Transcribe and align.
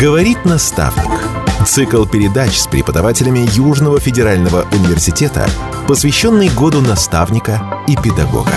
Говорит 0.00 0.44
наставник. 0.44 1.10
Цикл 1.66 2.04
передач 2.04 2.56
с 2.56 2.68
преподавателями 2.68 3.48
Южного 3.56 3.98
федерального 3.98 4.64
университета, 4.70 5.48
посвященный 5.88 6.48
году 6.50 6.80
наставника 6.80 7.82
и 7.88 7.96
педагога. 7.96 8.52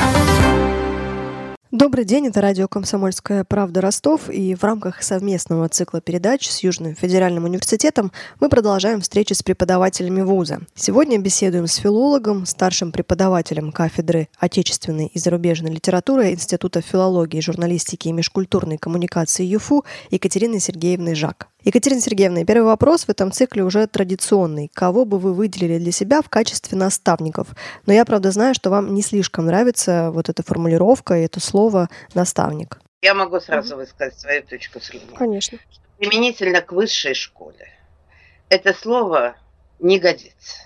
Добрый 1.72 2.04
день, 2.04 2.28
это 2.28 2.42
радио 2.42 2.68
«Комсомольская 2.68 3.46
правда» 3.46 3.80
Ростов, 3.80 4.30
и 4.30 4.56
в 4.56 4.64
рамках 4.66 5.02
совместного 5.02 5.70
цикла 5.70 6.02
передач 6.02 6.50
с 6.50 6.64
Южным 6.64 6.96
федеральным 6.96 7.46
университетом 7.46 8.12
мы 8.42 8.50
продолжаем 8.50 9.00
встречи 9.00 9.32
с 9.32 9.42
преподавателями 9.42 10.20
вуза. 10.20 10.60
Сегодня 10.76 11.18
беседуем 11.18 11.68
с 11.68 11.76
филологом, 11.76 12.46
старшим 12.46 12.92
преподавателем 12.92 13.72
кафедры 13.72 14.28
отечественной 14.38 15.06
и 15.06 15.18
зарубежной 15.18 15.72
литературы 15.72 16.34
Института 16.34 16.82
филологии, 16.82 17.40
журналистики 17.40 18.10
и 18.10 18.12
межкультурной 18.12 18.78
коммуникации 18.78 19.46
ЮФУ 19.46 19.86
Екатериной 20.10 20.60
Сергеевной 20.60 21.16
Жак. 21.16 21.48
Екатерина 21.64 22.02
Сергеевна, 22.02 22.44
первый 22.44 22.66
вопрос 22.66 23.04
в 23.04 23.10
этом 23.10 23.32
цикле 23.32 23.64
уже 23.64 23.86
традиционный. 23.86 24.72
Кого 24.74 25.06
бы 25.06 25.20
вы 25.20 25.34
выделили 25.34 25.78
для 25.78 25.92
себя 25.92 26.24
в 26.24 26.30
качестве 26.30 26.76
наставников? 26.76 27.50
Но 27.86 27.94
я, 27.94 28.04
правда, 28.04 28.32
знаю, 28.32 28.56
что 28.56 28.72
вам 28.72 28.96
не 28.96 29.04
слишком 29.04 29.46
нравится 29.46 30.10
вот 30.12 30.28
эта 30.28 30.42
формулировка 30.42 31.20
и 31.20 31.24
это 31.24 31.40
слово 31.40 31.90
«наставник». 32.16 32.80
Я 33.04 33.14
могу 33.14 33.40
сразу 33.40 33.76
угу. 33.76 33.82
высказать 33.82 34.20
свою 34.20 34.42
точку 34.42 34.80
зрения. 34.80 35.16
Конечно. 35.16 35.60
Применительно 36.00 36.62
к 36.62 36.72
высшей 36.72 37.14
школе. 37.14 37.72
Это 38.50 38.74
слово 38.74 39.36
не 39.80 40.00
годится. 40.00 40.58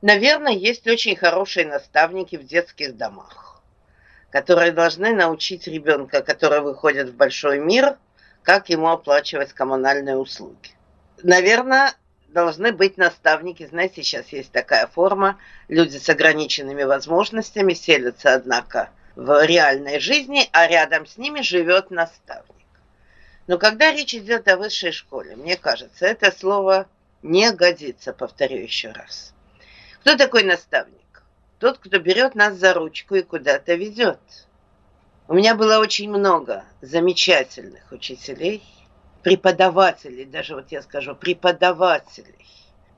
Наверное, 0.00 0.52
есть 0.52 0.86
очень 0.86 1.16
хорошие 1.16 1.66
наставники 1.66 2.36
в 2.36 2.46
детских 2.46 2.96
домах, 2.96 3.60
которые 4.30 4.72
должны 4.72 5.14
научить 5.14 5.66
ребенка, 5.66 6.22
который 6.22 6.60
выходит 6.60 7.10
в 7.10 7.14
большой 7.14 7.58
мир– 7.58 7.98
как 8.42 8.68
ему 8.68 8.88
оплачивать 8.88 9.52
коммунальные 9.52 10.16
услуги. 10.16 10.70
Наверное, 11.22 11.92
должны 12.28 12.72
быть 12.72 12.96
наставники. 12.96 13.66
Знаете, 13.66 14.02
сейчас 14.02 14.28
есть 14.28 14.52
такая 14.52 14.86
форма. 14.86 15.38
Люди 15.68 15.96
с 15.96 16.08
ограниченными 16.08 16.82
возможностями 16.82 17.74
селятся, 17.74 18.34
однако, 18.34 18.90
в 19.16 19.44
реальной 19.44 20.00
жизни, 20.00 20.48
а 20.52 20.66
рядом 20.66 21.06
с 21.06 21.16
ними 21.16 21.42
живет 21.42 21.90
наставник. 21.90 22.46
Но 23.46 23.58
когда 23.58 23.92
речь 23.92 24.14
идет 24.14 24.48
о 24.48 24.56
высшей 24.56 24.92
школе, 24.92 25.36
мне 25.36 25.56
кажется, 25.56 26.06
это 26.06 26.30
слово 26.30 26.86
не 27.22 27.50
годится, 27.52 28.12
повторю 28.12 28.58
еще 28.58 28.92
раз. 28.92 29.34
Кто 30.00 30.16
такой 30.16 30.44
наставник? 30.44 31.22
Тот, 31.58 31.78
кто 31.78 31.98
берет 31.98 32.34
нас 32.34 32.54
за 32.54 32.72
ручку 32.72 33.16
и 33.16 33.22
куда-то 33.22 33.74
ведет. 33.74 34.20
У 35.30 35.34
меня 35.34 35.54
было 35.54 35.78
очень 35.78 36.10
много 36.10 36.64
замечательных 36.80 37.92
учителей, 37.92 38.64
преподавателей, 39.22 40.24
даже 40.24 40.56
вот 40.56 40.72
я 40.72 40.82
скажу, 40.82 41.14
преподавателей. 41.14 42.48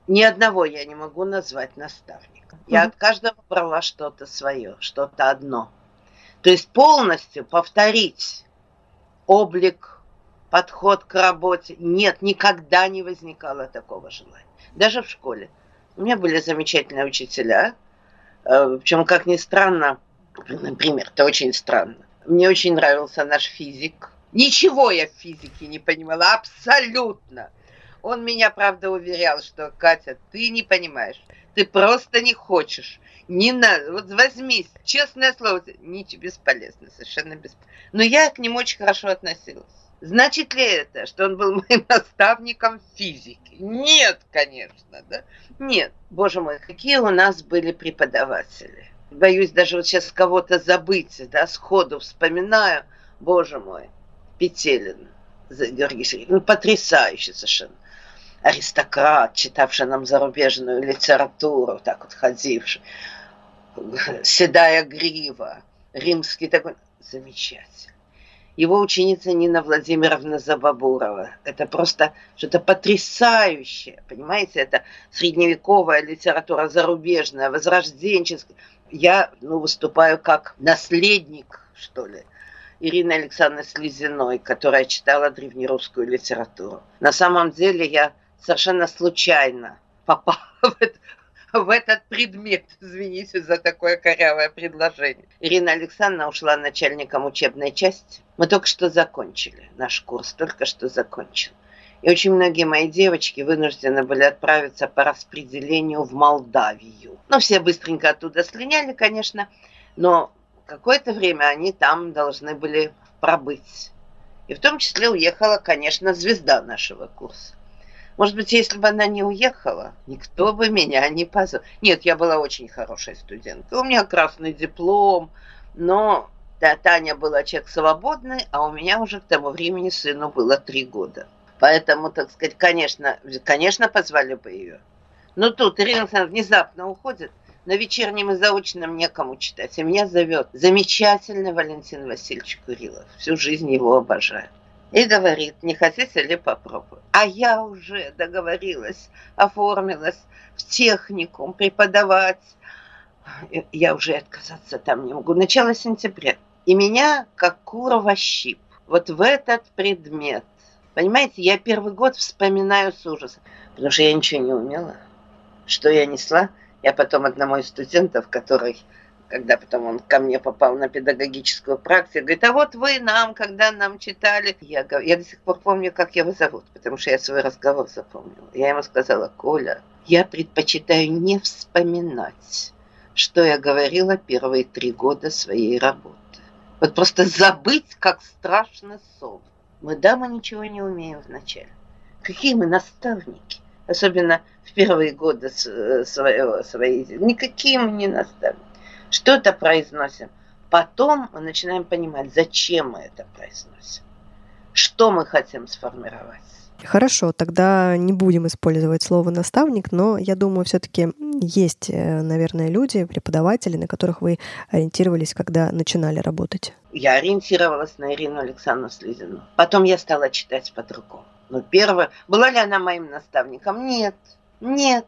Ни 0.07 0.23
одного 0.23 0.65
я 0.65 0.83
не 0.83 0.95
могу 0.95 1.25
назвать 1.25 1.77
наставником. 1.77 2.57
Я 2.65 2.85
от 2.85 2.95
каждого 2.95 3.35
брала 3.47 3.83
что-то 3.83 4.25
свое, 4.25 4.77
что-то 4.79 5.29
одно. 5.29 5.69
То 6.41 6.49
есть 6.49 6.69
полностью 6.69 7.45
повторить 7.45 8.45
облик, 9.27 9.99
подход 10.49 11.03
к 11.03 11.13
работе. 11.13 11.75
Нет, 11.77 12.23
никогда 12.23 12.87
не 12.87 13.03
возникало 13.03 13.67
такого 13.67 14.09
желания. 14.09 14.47
Даже 14.73 15.03
в 15.03 15.07
школе. 15.07 15.51
У 15.97 16.01
меня 16.01 16.17
были 16.17 16.39
замечательные 16.39 17.05
учителя. 17.05 17.75
Э, 18.43 18.75
Причем, 18.81 19.05
как 19.05 19.27
ни 19.27 19.35
странно, 19.37 19.99
например, 20.47 21.11
это 21.13 21.25
очень 21.25 21.53
странно. 21.53 21.97
Мне 22.25 22.49
очень 22.49 22.73
нравился 22.73 23.25
наш 23.25 23.45
физик. 23.45 24.09
Ничего 24.31 24.91
я 24.91 25.07
в 25.07 25.11
физике 25.11 25.67
не 25.67 25.79
понимала, 25.79 26.33
абсолютно. 26.33 27.51
Он 28.01 28.23
меня, 28.25 28.49
правда, 28.49 28.89
уверял, 28.89 29.41
что, 29.41 29.73
Катя, 29.77 30.17
ты 30.31 30.49
не 30.49 30.63
понимаешь, 30.63 31.21
ты 31.55 31.65
просто 31.65 32.21
не 32.21 32.33
хочешь. 32.33 32.99
Не 33.27 33.51
надо, 33.53 33.93
вот 33.93 34.11
возьмись, 34.11 34.69
честное 34.83 35.33
слово, 35.33 35.63
ничего 35.79 36.23
бесполезно, 36.23 36.89
совершенно 36.91 37.35
бесполезно. 37.35 37.71
Но 37.93 38.03
я 38.03 38.29
к 38.29 38.39
нему 38.39 38.57
очень 38.57 38.77
хорошо 38.77 39.09
относилась. 39.09 39.63
Значит 40.01 40.53
ли 40.53 40.63
это, 40.63 41.05
что 41.05 41.25
он 41.25 41.37
был 41.37 41.53
моим 41.69 41.85
наставником 41.87 42.81
физики? 42.95 43.55
Нет, 43.59 44.19
конечно, 44.31 45.01
да? 45.09 45.23
Нет. 45.59 45.93
Боже 46.09 46.41
мой, 46.41 46.59
какие 46.59 46.97
у 46.97 47.09
нас 47.09 47.41
были 47.43 47.71
преподаватели 47.71 48.92
боюсь 49.13 49.51
даже 49.51 49.77
вот 49.77 49.87
сейчас 49.87 50.11
кого-то 50.11 50.59
забыть, 50.59 51.21
да, 51.31 51.47
сходу 51.47 51.99
вспоминаю, 51.99 52.83
боже 53.19 53.59
мой, 53.59 53.89
Петелин, 54.37 55.07
Георгий 55.49 56.03
Сергеевич, 56.03 56.29
ну, 56.29 56.41
потрясающий 56.41 57.33
совершенно. 57.33 57.75
Аристократ, 58.41 59.33
читавший 59.35 59.85
нам 59.85 60.05
зарубежную 60.05 60.83
литературу, 60.83 61.79
так 61.83 62.03
вот 62.03 62.13
ходивший. 62.13 62.81
Седая 64.23 64.83
грива, 64.83 65.61
римский 65.93 66.47
такой, 66.47 66.75
замечательный. 66.99 67.93
Его 68.55 68.79
ученица 68.79 69.31
Нина 69.31 69.63
Владимировна 69.63 70.37
Забабурова. 70.37 71.31
Это 71.43 71.65
просто 71.65 72.13
что-то 72.35 72.59
потрясающее, 72.59 74.03
понимаете? 74.07 74.59
Это 74.59 74.83
средневековая 75.09 76.03
литература 76.03 76.67
зарубежная, 76.67 77.49
возрожденческая 77.49 78.55
я 78.93 79.31
ну, 79.41 79.59
выступаю 79.59 80.19
как 80.19 80.55
наследник, 80.59 81.59
что 81.73 82.05
ли, 82.05 82.23
Ирины 82.79 83.13
Александровны 83.13 83.63
Слезиной, 83.63 84.37
которая 84.37 84.85
читала 84.85 85.31
древнерусскую 85.31 86.07
литературу. 86.07 86.83
На 86.99 87.11
самом 87.11 87.51
деле 87.51 87.85
я 87.85 88.13
совершенно 88.39 88.87
случайно 88.87 89.79
попала 90.05 90.37
в, 90.61 90.75
это, 90.79 90.99
в 91.53 91.69
этот 91.69 92.03
предмет. 92.03 92.65
Извините 92.81 93.41
за 93.41 93.57
такое 93.57 93.97
корявое 93.97 94.49
предложение. 94.49 95.25
Ирина 95.39 95.71
Александровна 95.71 96.27
ушла 96.27 96.55
начальником 96.55 97.25
учебной 97.25 97.71
части. 97.71 98.21
Мы 98.37 98.47
только 98.47 98.67
что 98.67 98.89
закончили 98.89 99.71
наш 99.75 100.01
курс, 100.01 100.33
только 100.33 100.65
что 100.65 100.87
закончили. 100.87 101.55
И 102.03 102.09
очень 102.11 102.33
многие 102.33 102.65
мои 102.65 102.89
девочки 102.89 103.39
вынуждены 103.41 104.03
были 104.03 104.23
отправиться 104.23 104.89
по 104.89 105.05
распределению 105.05 106.03
в 106.03 106.11
Молдавию. 106.11 107.17
Ну, 107.29 107.39
все 107.39 107.61
быстренько 107.61 108.09
оттуда 108.09 108.43
слиняли, 108.43 108.91
конечно, 108.91 109.47
но 109.95 110.29
какое-то 110.65 111.13
время 111.13 111.45
они 111.45 111.71
там 111.71 112.11
должны 112.11 112.55
были 112.55 112.91
пробыть. 113.21 113.91
И 114.49 114.53
в 114.53 114.59
том 114.59 114.79
числе 114.79 115.09
уехала, 115.09 115.57
конечно, 115.57 116.13
звезда 116.13 116.61
нашего 116.61 117.07
курса. 117.07 117.55
Может 118.17 118.35
быть, 118.35 118.51
если 118.51 118.77
бы 118.77 118.89
она 118.89 119.07
не 119.07 119.23
уехала, 119.23 119.93
никто 120.05 120.51
бы 120.51 120.67
меня 120.67 121.07
не 121.07 121.23
позвал. 121.23 121.63
Нет, 121.81 122.03
я 122.03 122.17
была 122.17 122.37
очень 122.37 122.67
хорошей 122.67 123.15
студенткой. 123.15 123.79
У 123.79 123.83
меня 123.85 124.03
красный 124.03 124.51
диплом, 124.51 125.31
но 125.73 126.29
да, 126.59 126.75
Таня 126.75 127.15
была 127.15 127.43
человек 127.43 127.69
свободный, 127.69 128.45
а 128.51 128.67
у 128.67 128.73
меня 128.73 128.99
уже 128.99 129.21
к 129.21 129.23
тому 129.23 129.51
времени 129.51 129.89
сыну 129.89 130.27
было 130.27 130.57
три 130.57 130.83
года. 130.83 131.27
Поэтому, 131.63 132.11
так 132.11 132.29
сказать, 132.29 132.57
конечно, 132.57 133.17
конечно, 133.45 133.87
позвали 133.87 134.33
бы 134.33 134.51
ее. 134.51 134.81
Но 135.37 135.49
тут 135.49 135.79
Ирина 135.79 136.01
Александровна 136.01 136.33
внезапно 136.33 136.89
уходит, 136.89 137.31
на 137.63 137.77
вечернем 137.77 138.31
и 138.31 138.35
заочном 138.35 138.97
некому 138.97 139.37
читать. 139.37 139.79
И 139.79 139.83
меня 139.83 140.05
зовет 140.05 140.49
замечательный 140.51 141.53
Валентин 141.53 142.05
Васильевич 142.05 142.59
Курилов. 142.65 143.05
Всю 143.17 143.37
жизнь 143.37 143.71
его 143.71 143.95
обожаю. 143.95 144.49
И 144.91 145.05
говорит, 145.05 145.55
не 145.61 145.73
хотите 145.73 146.23
ли 146.23 146.35
попробовать? 146.35 147.01
А 147.13 147.25
я 147.25 147.63
уже 147.63 148.13
договорилась, 148.17 149.09
оформилась 149.37 150.19
в 150.57 150.65
техникум 150.65 151.53
преподавать. 151.53 152.43
Я 153.71 153.95
уже 153.95 154.15
отказаться 154.15 154.79
там 154.79 155.05
не 155.05 155.13
могу. 155.13 155.33
Начало 155.33 155.73
сентября. 155.73 156.35
И 156.65 156.75
меня, 156.75 157.25
как 157.35 157.57
кура 157.63 157.99
во 157.99 158.17
щип, 158.17 158.59
вот 158.85 159.09
в 159.09 159.21
этот 159.21 159.63
предмет 159.77 160.43
Понимаете, 160.93 161.41
я 161.41 161.57
первый 161.57 161.91
год 161.91 162.15
вспоминаю 162.15 162.93
с 162.93 163.05
ужасом, 163.05 163.41
потому 163.71 163.91
что 163.91 164.03
я 164.03 164.13
ничего 164.13 164.41
не 164.41 164.53
умела. 164.53 164.95
Что 165.65 165.89
я 165.89 166.05
несла? 166.05 166.49
Я 166.83 166.93
потом 166.93 167.25
одному 167.25 167.57
из 167.57 167.67
студентов, 167.67 168.27
который, 168.29 168.77
когда 169.27 169.57
потом 169.57 169.85
он 169.85 169.99
ко 169.99 170.19
мне 170.19 170.39
попал 170.39 170.77
на 170.77 170.89
педагогическую 170.89 171.77
практику, 171.77 172.25
говорит, 172.25 172.43
а 172.43 172.51
вот 172.51 172.75
вы 172.75 172.99
нам, 172.99 173.33
когда 173.33 173.71
нам 173.71 173.97
читали, 173.97 174.55
я, 174.61 174.85
я 175.01 175.17
до 175.17 175.23
сих 175.23 175.39
пор 175.39 175.59
помню, 175.59 175.91
как 175.91 176.15
его 176.15 176.31
зовут, 176.31 176.63
потому 176.73 176.97
что 176.97 177.09
я 177.09 177.17
свой 177.17 177.41
разговор 177.41 177.89
запомнила. 177.89 178.49
Я 178.53 178.69
ему 178.69 178.83
сказала, 178.83 179.31
Коля, 179.35 179.81
я 180.05 180.25
предпочитаю 180.25 181.11
не 181.11 181.39
вспоминать, 181.39 182.73
что 183.15 183.43
я 183.43 183.57
говорила 183.57 184.17
первые 184.17 184.65
три 184.65 184.91
года 184.91 185.31
своей 185.31 185.79
работы. 185.79 186.17
Вот 186.81 186.93
просто 186.93 187.25
забыть, 187.25 187.95
как 187.97 188.21
страшно 188.21 188.99
сон. 189.19 189.41
Мы, 189.83 189.97
да, 189.97 190.15
мы 190.15 190.29
ничего 190.29 190.63
не 190.63 190.81
умеем 190.81 191.19
вначале. 191.27 191.67
Какие 192.21 192.53
мы 192.53 192.65
наставники? 192.65 193.59
Особенно 193.85 194.41
в 194.63 194.73
первые 194.73 195.11
годы 195.11 195.47
э, 195.47 196.05
своего, 196.05 196.63
своей. 196.63 197.05
Никакие 197.17 197.79
мы 197.79 197.91
не 197.91 198.07
наставники. 198.07 198.63
Что-то 199.09 199.51
произносим. 199.51 200.29
Потом 200.69 201.29
мы 201.33 201.41
начинаем 201.41 201.83
понимать, 201.83 202.33
зачем 202.33 202.91
мы 202.91 203.01
это 203.01 203.27
произносим. 203.35 204.03
Что 204.71 205.11
мы 205.11 205.25
хотим 205.25 205.67
сформировать. 205.67 206.39
Хорошо, 206.85 207.31
тогда 207.31 207.97
не 207.97 208.13
будем 208.13 208.47
использовать 208.47 209.03
слово 209.03 209.29
наставник, 209.29 209.91
но 209.91 210.17
я 210.17 210.35
думаю, 210.35 210.65
все-таки 210.65 211.09
есть, 211.41 211.89
э, 211.89 212.21
наверное, 212.21 212.69
люди, 212.69 213.05
преподаватели, 213.05 213.77
на 213.77 213.87
которых 213.87 214.21
вы 214.21 214.37
ориентировались, 214.69 215.33
когда 215.33 215.71
начинали 215.71 216.19
работать. 216.19 216.73
Я 216.91 217.13
ориентировалась 217.13 217.97
на 217.97 218.13
Ирину 218.13 218.39
Александровну 218.39 218.89
Слезину. 218.89 219.41
Потом 219.55 219.83
я 219.83 219.97
стала 219.97 220.29
читать 220.29 220.73
по-другому. 220.75 221.25
Но 221.49 221.61
первое, 221.61 222.09
была 222.27 222.49
ли 222.49 222.57
она 222.57 222.79
моим 222.79 223.09
наставником? 223.09 223.85
Нет, 223.87 224.15
нет. 224.61 225.05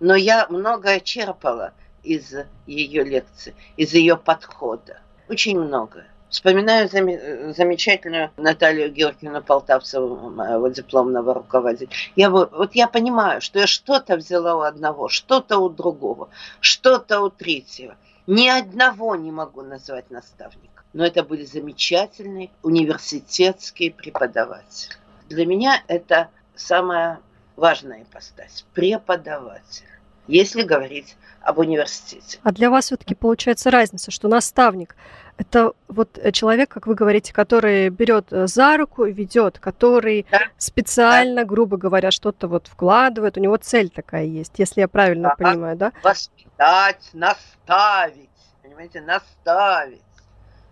Но 0.00 0.14
я 0.14 0.46
многое 0.48 1.00
черпала 1.00 1.72
из 2.02 2.34
ее 2.66 3.04
лекций, 3.04 3.54
из 3.76 3.94
ее 3.94 4.16
подхода. 4.16 4.98
Очень 5.28 5.58
многое. 5.58 6.06
Вспоминаю 6.34 6.88
замечательную 6.88 8.32
Наталью 8.36 8.90
Георгиевну 8.90 9.40
Полтавцеву, 9.40 10.30
моего 10.30 10.66
дипломного 10.66 11.32
руководителя. 11.32 11.96
Я, 12.16 12.28
вот 12.28 12.74
я 12.74 12.88
понимаю, 12.88 13.40
что 13.40 13.60
я 13.60 13.68
что-то 13.68 14.16
взяла 14.16 14.56
у 14.56 14.60
одного, 14.62 15.08
что-то 15.08 15.58
у 15.58 15.68
другого, 15.68 16.30
что-то 16.58 17.20
у 17.20 17.30
третьего. 17.30 17.94
Ни 18.26 18.48
одного 18.48 19.14
не 19.14 19.30
могу 19.30 19.62
назвать 19.62 20.10
наставником. 20.10 20.84
Но 20.92 21.06
это 21.06 21.22
были 21.22 21.44
замечательные 21.44 22.50
университетские 22.64 23.92
преподаватели. 23.92 24.92
Для 25.28 25.46
меня 25.46 25.84
это 25.86 26.30
самая 26.56 27.20
важная 27.54 28.02
ипостась– 28.02 28.66
преподаватель 28.74 29.86
если 30.26 30.62
говорить 30.62 31.16
об 31.40 31.58
университете. 31.58 32.38
А 32.42 32.52
для 32.52 32.70
вас 32.70 32.86
все-таки 32.86 33.14
получается 33.14 33.70
разница, 33.70 34.10
что 34.10 34.28
наставник 34.28 34.96
это 35.36 35.72
вот 35.88 36.18
человек, 36.32 36.70
как 36.70 36.86
вы 36.86 36.94
говорите, 36.94 37.32
который 37.32 37.88
берет 37.88 38.32
э, 38.32 38.46
за 38.46 38.76
руку 38.76 39.04
и 39.04 39.12
ведет, 39.12 39.58
который 39.58 40.26
да. 40.30 40.42
специально, 40.58 41.42
да. 41.42 41.44
грубо 41.44 41.76
говоря, 41.76 42.10
что-то 42.10 42.46
вот 42.46 42.68
вкладывает. 42.68 43.36
У 43.36 43.40
него 43.40 43.56
цель 43.56 43.90
такая 43.90 44.24
есть, 44.24 44.52
если 44.58 44.82
я 44.82 44.88
правильно 44.88 45.34
да. 45.36 45.50
понимаю, 45.50 45.76
да? 45.76 45.92
Воспитать, 46.02 47.10
наставить, 47.12 48.30
понимаете, 48.62 49.00
наставить. 49.00 50.00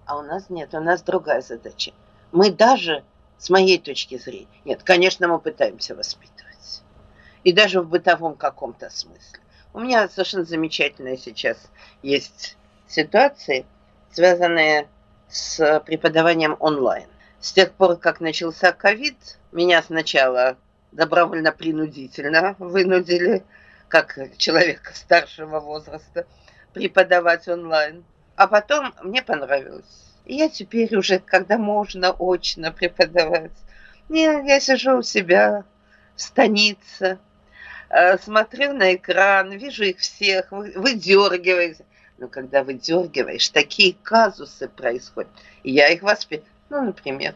А 0.07 0.19
у 0.19 0.23
нас 0.23 0.49
нет, 0.49 0.75
у 0.75 0.81
нас 0.81 1.03
другая 1.03 1.43
задача. 1.43 1.93
Мы 2.31 2.51
даже, 2.51 3.03
с 3.39 3.51
моей 3.51 3.79
точки 3.79 4.17
зрения, 4.17 4.47
нет, 4.65 4.83
конечно, 4.85 5.27
мы 5.27 5.39
пытаемся 5.41 5.95
воспитывать. 5.97 6.42
И 7.45 7.53
даже 7.53 7.81
в 7.81 7.89
бытовом 7.89 8.35
каком-то 8.37 8.89
смысле. 8.91 9.41
У 9.75 9.81
меня 9.81 10.09
совершенно 10.09 10.45
замечательная 10.45 11.17
сейчас 11.17 11.59
есть 12.03 12.57
ситуации, 12.87 13.65
связанные 14.11 14.87
с 15.29 15.81
преподаванием 15.87 16.57
онлайн. 16.61 17.09
С 17.41 17.53
тех 17.53 17.73
пор, 17.73 17.97
как 17.97 18.21
начался 18.21 18.73
ковид, 18.73 19.17
меня 19.51 19.83
сначала 19.83 20.57
добровольно-принудительно 20.93 22.55
вынудили, 22.59 23.45
как 23.89 24.19
человека 24.37 24.95
старшего 24.95 25.59
возраста, 25.59 26.27
преподавать 26.73 27.49
онлайн. 27.49 28.05
А 28.37 28.47
потом 28.47 28.95
мне 29.03 29.23
понравилось. 29.23 30.13
И 30.25 30.37
я 30.37 30.49
теперь 30.49 30.95
уже, 30.97 31.19
когда 31.19 31.59
можно 31.59 32.15
очно 32.19 32.73
преподавать, 32.73 33.53
не, 34.09 34.25
я 34.25 34.61
сижу 34.61 34.99
у 34.99 35.03
себя 35.03 35.65
в 36.15 36.21
станице, 36.21 37.19
смотрю 38.23 38.73
на 38.73 38.95
экран, 38.95 39.51
вижу 39.53 39.85
их 39.85 39.99
всех, 39.99 40.51
выдергиваю. 40.51 41.77
Но 42.19 42.29
когда 42.29 42.63
выдергиваешь, 42.63 43.49
такие 43.51 43.95
казусы 44.03 44.69
происходят. 44.69 45.31
И 45.63 45.73
я 45.73 45.89
их 45.89 46.03
воспитываю. 46.03 46.51
Ну, 46.71 46.83
например, 46.83 47.35